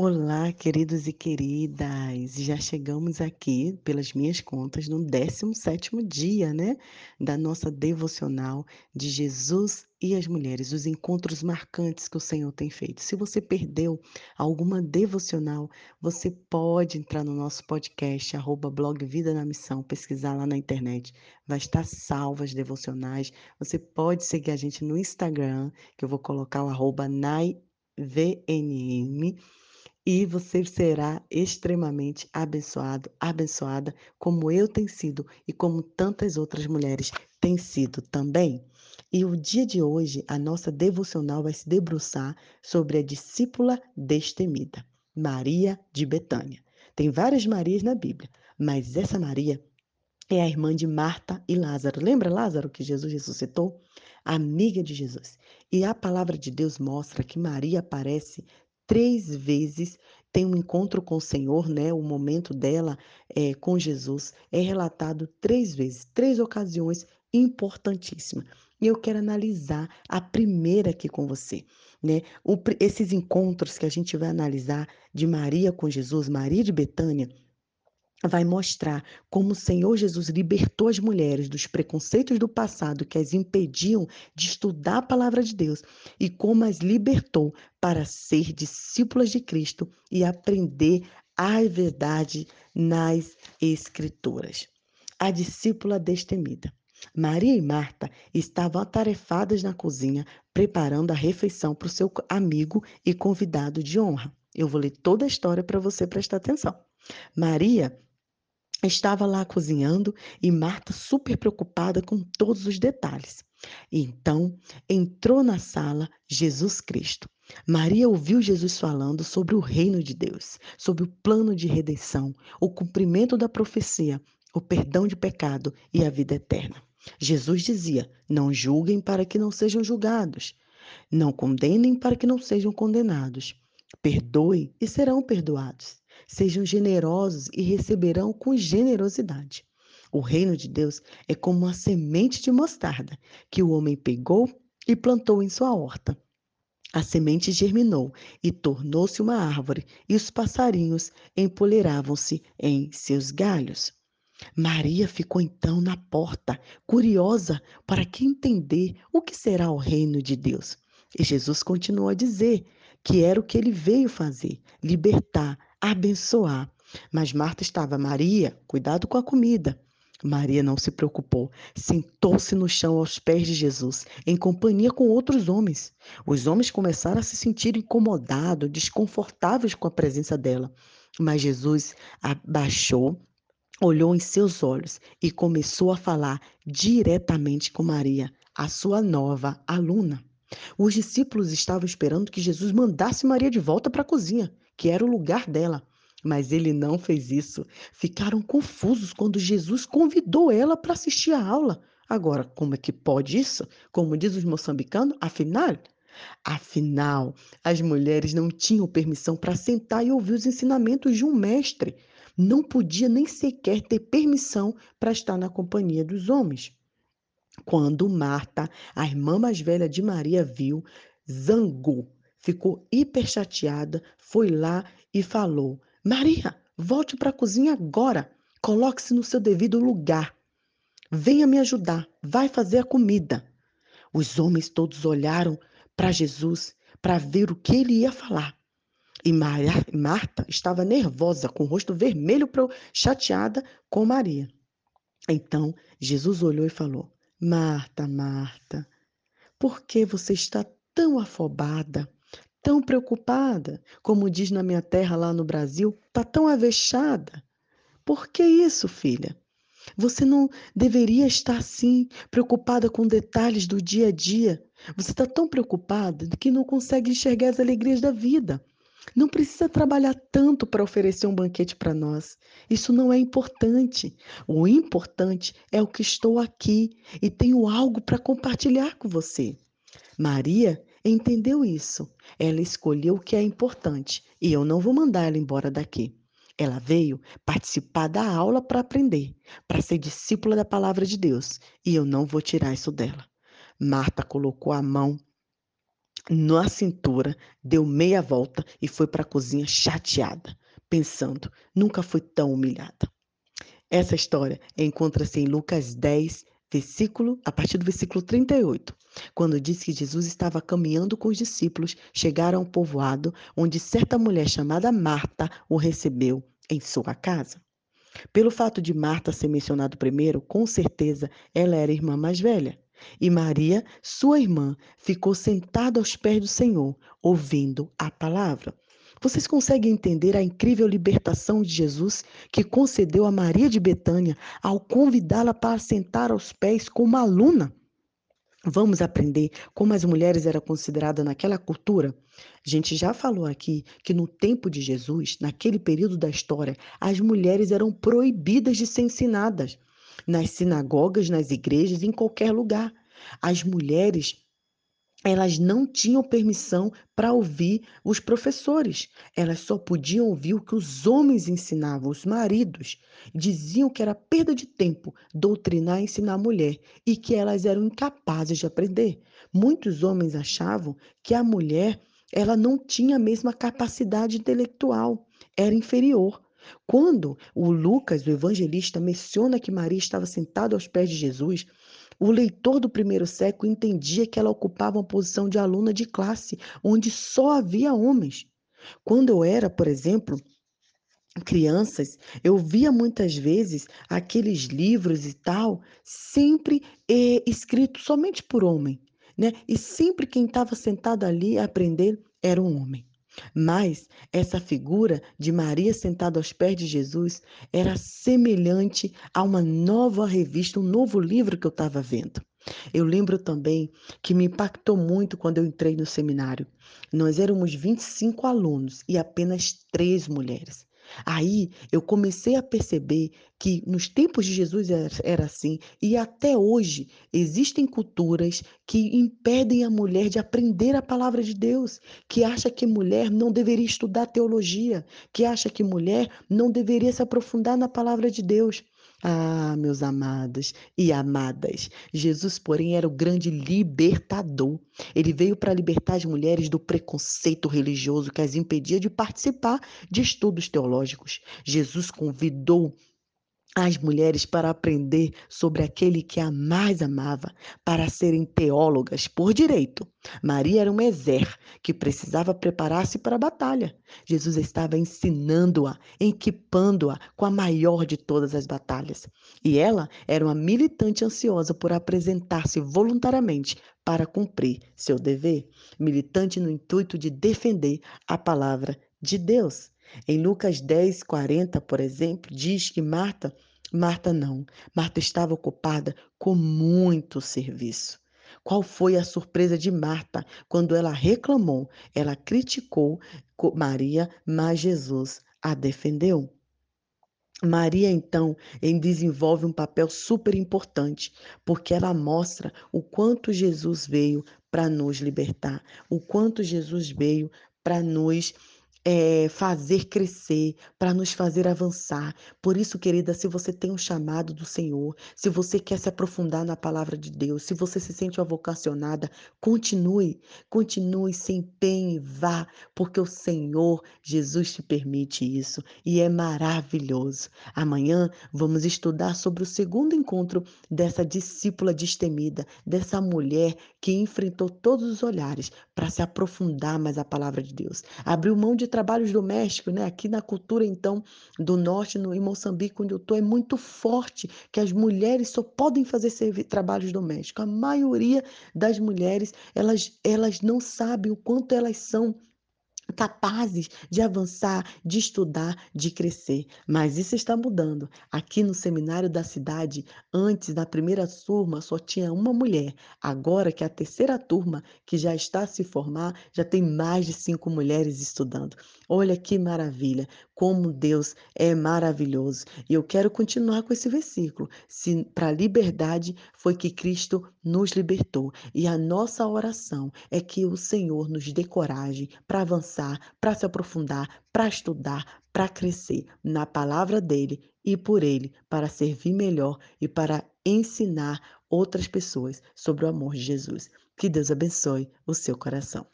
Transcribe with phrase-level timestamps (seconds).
[0.00, 2.34] Olá, queridos e queridas!
[2.36, 6.76] Já chegamos aqui, pelas minhas contas, no 17º dia, né,
[7.20, 8.64] da nossa devocional
[8.94, 13.02] de Jesus e as mulheres, os encontros marcantes que o Senhor tem feito.
[13.02, 14.00] Se você perdeu
[14.36, 15.68] alguma devocional,
[16.00, 21.12] você pode entrar no nosso podcast, arroba blog Vida na Missão, pesquisar lá na internet.
[21.44, 23.32] Vai estar salvo as devocionais.
[23.58, 27.58] Você pode seguir a gente no Instagram, que eu vou colocar o arroba naivnm
[30.10, 37.10] e você será extremamente abençoado, abençoada, como eu tenho sido e como tantas outras mulheres
[37.38, 38.64] têm sido também.
[39.12, 44.82] E o dia de hoje, a nossa devocional vai se debruçar sobre a discípula destemida,
[45.14, 46.64] Maria de Betânia.
[46.96, 49.62] Tem várias Marias na Bíblia, mas essa Maria
[50.30, 52.02] é a irmã de Marta e Lázaro.
[52.02, 53.78] Lembra Lázaro que Jesus ressuscitou?
[54.24, 55.36] Amiga de Jesus.
[55.70, 58.46] E a palavra de Deus mostra que Maria aparece
[58.88, 59.98] três vezes
[60.32, 61.92] tem um encontro com o Senhor, né?
[61.92, 62.98] O momento dela
[63.34, 68.46] é, com Jesus é relatado três vezes, três ocasiões importantíssimas.
[68.80, 71.64] E eu quero analisar a primeira aqui com você,
[72.02, 72.22] né?
[72.42, 77.28] O, esses encontros que a gente vai analisar de Maria com Jesus, Maria de Betânia,
[78.24, 83.32] vai mostrar como o Senhor Jesus libertou as mulheres dos preconceitos do passado que as
[83.32, 85.82] impediam de estudar a palavra de Deus
[86.18, 91.02] e como as libertou para ser discípulas de Cristo e aprender
[91.36, 94.66] a verdade nas Escrituras.
[95.18, 96.72] A discípula destemida.
[97.14, 103.14] Maria e Marta estavam atarefadas na cozinha, preparando a refeição para o seu amigo e
[103.14, 104.34] convidado de honra.
[104.52, 106.74] Eu vou ler toda a história para você prestar atenção.
[107.36, 107.96] Maria
[108.86, 113.44] estava lá cozinhando e Marta super preocupada com todos os detalhes.
[113.90, 114.56] Então
[114.88, 117.28] entrou na sala Jesus Cristo.
[117.66, 122.70] Maria ouviu Jesus falando sobre o reino de Deus, sobre o plano de redenção, o
[122.70, 124.20] cumprimento da profecia,
[124.54, 126.76] o perdão de pecado e a vida eterna.
[127.18, 130.54] Jesus dizia: Não julguem para que não sejam julgados,
[131.10, 133.54] não condenem para que não sejam condenados.
[134.02, 135.96] Perdoem e serão perdoados.
[136.26, 139.64] Sejam generosos e receberão com generosidade.
[140.10, 143.18] O reino de Deus é como uma semente de mostarda
[143.50, 144.48] que o homem pegou
[144.86, 146.16] e plantou em sua horta.
[146.92, 153.92] A semente germinou e tornou-se uma árvore, e os passarinhos empoleravam-se em seus galhos.
[154.56, 160.34] Maria ficou então na porta, curiosa para que entender o que será o reino de
[160.34, 160.78] Deus.
[161.18, 162.64] E Jesus continuou a dizer
[163.04, 166.70] que era o que ele veio fazer: libertar, abençoar.
[167.12, 169.78] Mas Marta estava, Maria, cuidado com a comida.
[170.22, 175.48] Maria não se preocupou, sentou-se no chão aos pés de Jesus, em companhia com outros
[175.48, 175.92] homens.
[176.26, 180.72] Os homens começaram a se sentir incomodados, desconfortáveis com a presença dela.
[181.20, 183.20] Mas Jesus abaixou,
[183.80, 190.22] olhou em seus olhos e começou a falar diretamente com Maria, a sua nova aluna.
[190.76, 195.04] Os discípulos estavam esperando que Jesus mandasse Maria de volta para a cozinha, que era
[195.04, 195.82] o lugar dela.
[196.24, 197.66] Mas ele não fez isso.
[197.92, 201.82] Ficaram confusos quando Jesus convidou ela para assistir a aula.
[202.08, 203.68] Agora, como é que pode isso?
[203.92, 205.76] Como diz os moçambicanos, afinal,
[206.44, 211.96] afinal, as mulheres não tinham permissão para sentar e ouvir os ensinamentos de um mestre.
[212.36, 216.72] Não podia nem sequer ter permissão para estar na companhia dos homens.
[217.64, 220.84] Quando Marta, a irmã mais velha de Maria, viu,
[221.30, 222.08] zangou,
[222.38, 228.30] ficou hiper chateada, foi lá e falou: Maria, volte para a cozinha agora,
[228.62, 230.34] coloque-se no seu devido lugar.
[231.10, 233.44] Venha me ajudar, vai fazer a comida.
[234.12, 235.58] Os homens todos olharam
[235.96, 238.56] para Jesus para ver o que ele ia falar.
[239.24, 242.48] E Marta estava nervosa, com o rosto vermelho,
[242.92, 244.48] chateada com Maria.
[245.28, 248.88] Então Jesus olhou e falou: Marta, Marta,
[249.58, 252.08] por que você está tão afobada,
[252.62, 253.80] tão preocupada?
[254.02, 257.42] Como diz na minha terra lá no Brasil, está tão avexada.
[258.04, 259.36] Por que isso, filha?
[259.96, 264.62] Você não deveria estar assim, preocupada com detalhes do dia a dia.
[264.96, 268.62] Você está tão preocupada que não consegue enxergar as alegrias da vida.
[269.16, 272.36] Não precisa trabalhar tanto para oferecer um banquete para nós.
[272.68, 274.14] Isso não é importante.
[274.46, 276.90] O importante é o que estou aqui
[277.22, 279.56] e tenho algo para compartilhar com você.
[280.18, 282.10] Maria entendeu isso.
[282.38, 286.14] Ela escolheu o que é importante e eu não vou mandar ela embora daqui.
[286.56, 291.94] Ela veio participar da aula para aprender, para ser discípula da palavra de Deus, e
[291.94, 293.24] eu não vou tirar isso dela.
[293.78, 295.16] Marta colocou a mão
[296.28, 300.58] na cintura, deu meia volta e foi para a cozinha chateada,
[300.90, 303.08] pensando: nunca fui tão humilhada.
[303.90, 308.94] Essa história encontra-se em Lucas 10, versículo, a partir do versículo 38,
[309.34, 314.48] quando diz que Jesus estava caminhando com os discípulos, chegaram ao povoado onde certa mulher
[314.48, 317.60] chamada Marta o recebeu em sua casa.
[318.32, 322.78] Pelo fato de Marta ser mencionado primeiro, com certeza ela era a irmã mais velha.
[323.20, 328.74] E Maria, sua irmã, ficou sentada aos pés do Senhor, ouvindo a palavra.
[329.20, 334.78] Vocês conseguem entender a incrível libertação de Jesus que concedeu a Maria de Betânia ao
[334.78, 337.72] convidá-la para sentar aos pés como aluna?
[338.64, 342.14] Vamos aprender como as mulheres eram consideradas naquela cultura?
[342.66, 347.20] A gente já falou aqui que no tempo de Jesus, naquele período da história, as
[347.20, 349.78] mulheres eram proibidas de ser ensinadas
[350.26, 352.92] nas sinagogas, nas igrejas, em qualquer lugar.
[353.40, 354.36] As mulheres
[355.24, 359.08] elas não tinham permissão para ouvir os professores.
[359.36, 363.00] Elas só podiam ouvir o que os homens ensinavam, os maridos.
[363.34, 367.84] Diziam que era perda de tempo doutrinar e ensinar a mulher e que elas eram
[367.84, 369.18] incapazes de aprender.
[369.52, 372.00] Muitos homens achavam que a mulher
[372.32, 375.26] ela não tinha a mesma capacidade intelectual,
[375.56, 376.40] era inferior.
[376.86, 381.66] Quando o Lucas, o evangelista, menciona que Maria estava sentada aos pés de Jesus,
[382.18, 386.58] o leitor do primeiro século entendia que ela ocupava uma posição de aluna de classe,
[386.82, 388.46] onde só havia homens.
[389.04, 390.40] Quando eu era, por exemplo,
[391.44, 399.00] crianças, eu via muitas vezes aqueles livros e tal, sempre é, escritos somente por homem,
[399.36, 399.52] né?
[399.66, 403.07] E sempre quem estava sentado ali a aprender era um homem.
[403.54, 407.42] Mas essa figura de Maria sentada aos pés de Jesus
[407.72, 412.40] era semelhante a uma nova revista, um novo livro que eu estava vendo.
[412.92, 413.90] Eu lembro também
[414.22, 416.66] que me impactou muito quando eu entrei no seminário.
[417.12, 420.87] Nós éramos 25 alunos e apenas três mulheres.
[421.24, 424.88] Aí eu comecei a perceber que nos tempos de Jesus
[425.24, 431.42] era assim e até hoje existem culturas que impedem a mulher de aprender a palavra
[431.42, 436.70] de Deus, que acha que mulher não deveria estudar teologia, que acha que mulher não
[436.70, 438.84] deveria se aprofundar na palavra de Deus.
[439.20, 444.78] Ah, meus amados e amadas, Jesus, porém, era o grande libertador.
[445.12, 450.22] Ele veio para libertar as mulheres do preconceito religioso que as impedia de participar de
[450.22, 451.40] estudos teológicos.
[451.64, 452.94] Jesus convidou
[453.84, 457.52] as mulheres para aprender sobre aquele que a mais amava,
[457.84, 460.06] para serem teólogas por direito.
[460.42, 463.96] Maria era uma exer que precisava preparar-se para a batalha.
[464.24, 469.26] Jesus estava ensinando-a, equipando-a com a maior de todas as batalhas.
[469.64, 476.70] E ela era uma militante ansiosa por apresentar-se voluntariamente para cumprir seu dever, militante no
[476.70, 479.90] intuito de defender a palavra de Deus.
[480.26, 483.54] Em Lucas 10, 40, por exemplo, diz que Marta
[483.92, 484.66] Marta não.
[484.94, 488.20] Marta estava ocupada com muito serviço.
[488.62, 491.88] Qual foi a surpresa de Marta quando ela reclamou?
[492.14, 493.20] Ela criticou
[493.74, 496.52] Maria, mas Jesus a defendeu.
[497.64, 498.56] Maria, então,
[499.00, 501.32] desenvolve um papel super importante,
[501.64, 507.50] porque ela mostra o quanto Jesus veio para nos libertar, o quanto Jesus veio
[507.82, 508.54] para nos
[509.10, 512.34] é, fazer crescer, para nos fazer avançar.
[512.60, 516.62] Por isso, querida, se você tem um chamado do Senhor, se você quer se aprofundar
[516.62, 519.30] na palavra de Deus, se você se sente uma vocacionada,
[519.62, 520.38] continue,
[520.68, 527.48] continue, se empenhe, vá, porque o Senhor Jesus te permite isso e é maravilhoso.
[527.74, 535.08] Amanhã vamos estudar sobre o segundo encontro dessa discípula destemida, dessa mulher que enfrentou todos
[535.08, 538.04] os olhares para se aprofundar mais a palavra de Deus.
[538.22, 540.04] Abriu mão de trabalhos domésticos, né?
[540.04, 541.22] Aqui na cultura, então,
[541.56, 545.62] do norte, no, em Moçambique, onde eu estou, é muito forte que as mulheres só
[545.62, 546.28] podem fazer
[546.64, 547.62] trabalhos domésticos.
[547.62, 548.42] A maioria
[548.74, 552.34] das mulheres, elas, elas não sabem o quanto elas são
[553.14, 556.66] capazes de avançar, de estudar, de crescer.
[556.86, 558.08] Mas isso está mudando.
[558.30, 562.94] Aqui no seminário da cidade, antes da primeira turma só tinha uma mulher.
[563.20, 567.26] Agora que é a terceira turma que já está a se formar, já tem mais
[567.26, 568.76] de cinco mulheres estudando.
[569.08, 572.64] Olha que maravilha, como Deus é maravilhoso.
[572.90, 574.68] E eu quero continuar com esse versículo.
[574.88, 578.52] Se para a liberdade foi que Cristo nos libertou.
[578.74, 583.64] E a nossa oração é que o Senhor nos dê coragem para avançar para se
[583.64, 590.08] aprofundar, para estudar, para crescer na palavra dele e por ele, para servir melhor e
[590.08, 593.88] para ensinar outras pessoas sobre o amor de Jesus.
[594.16, 596.04] Que Deus abençoe o seu coração.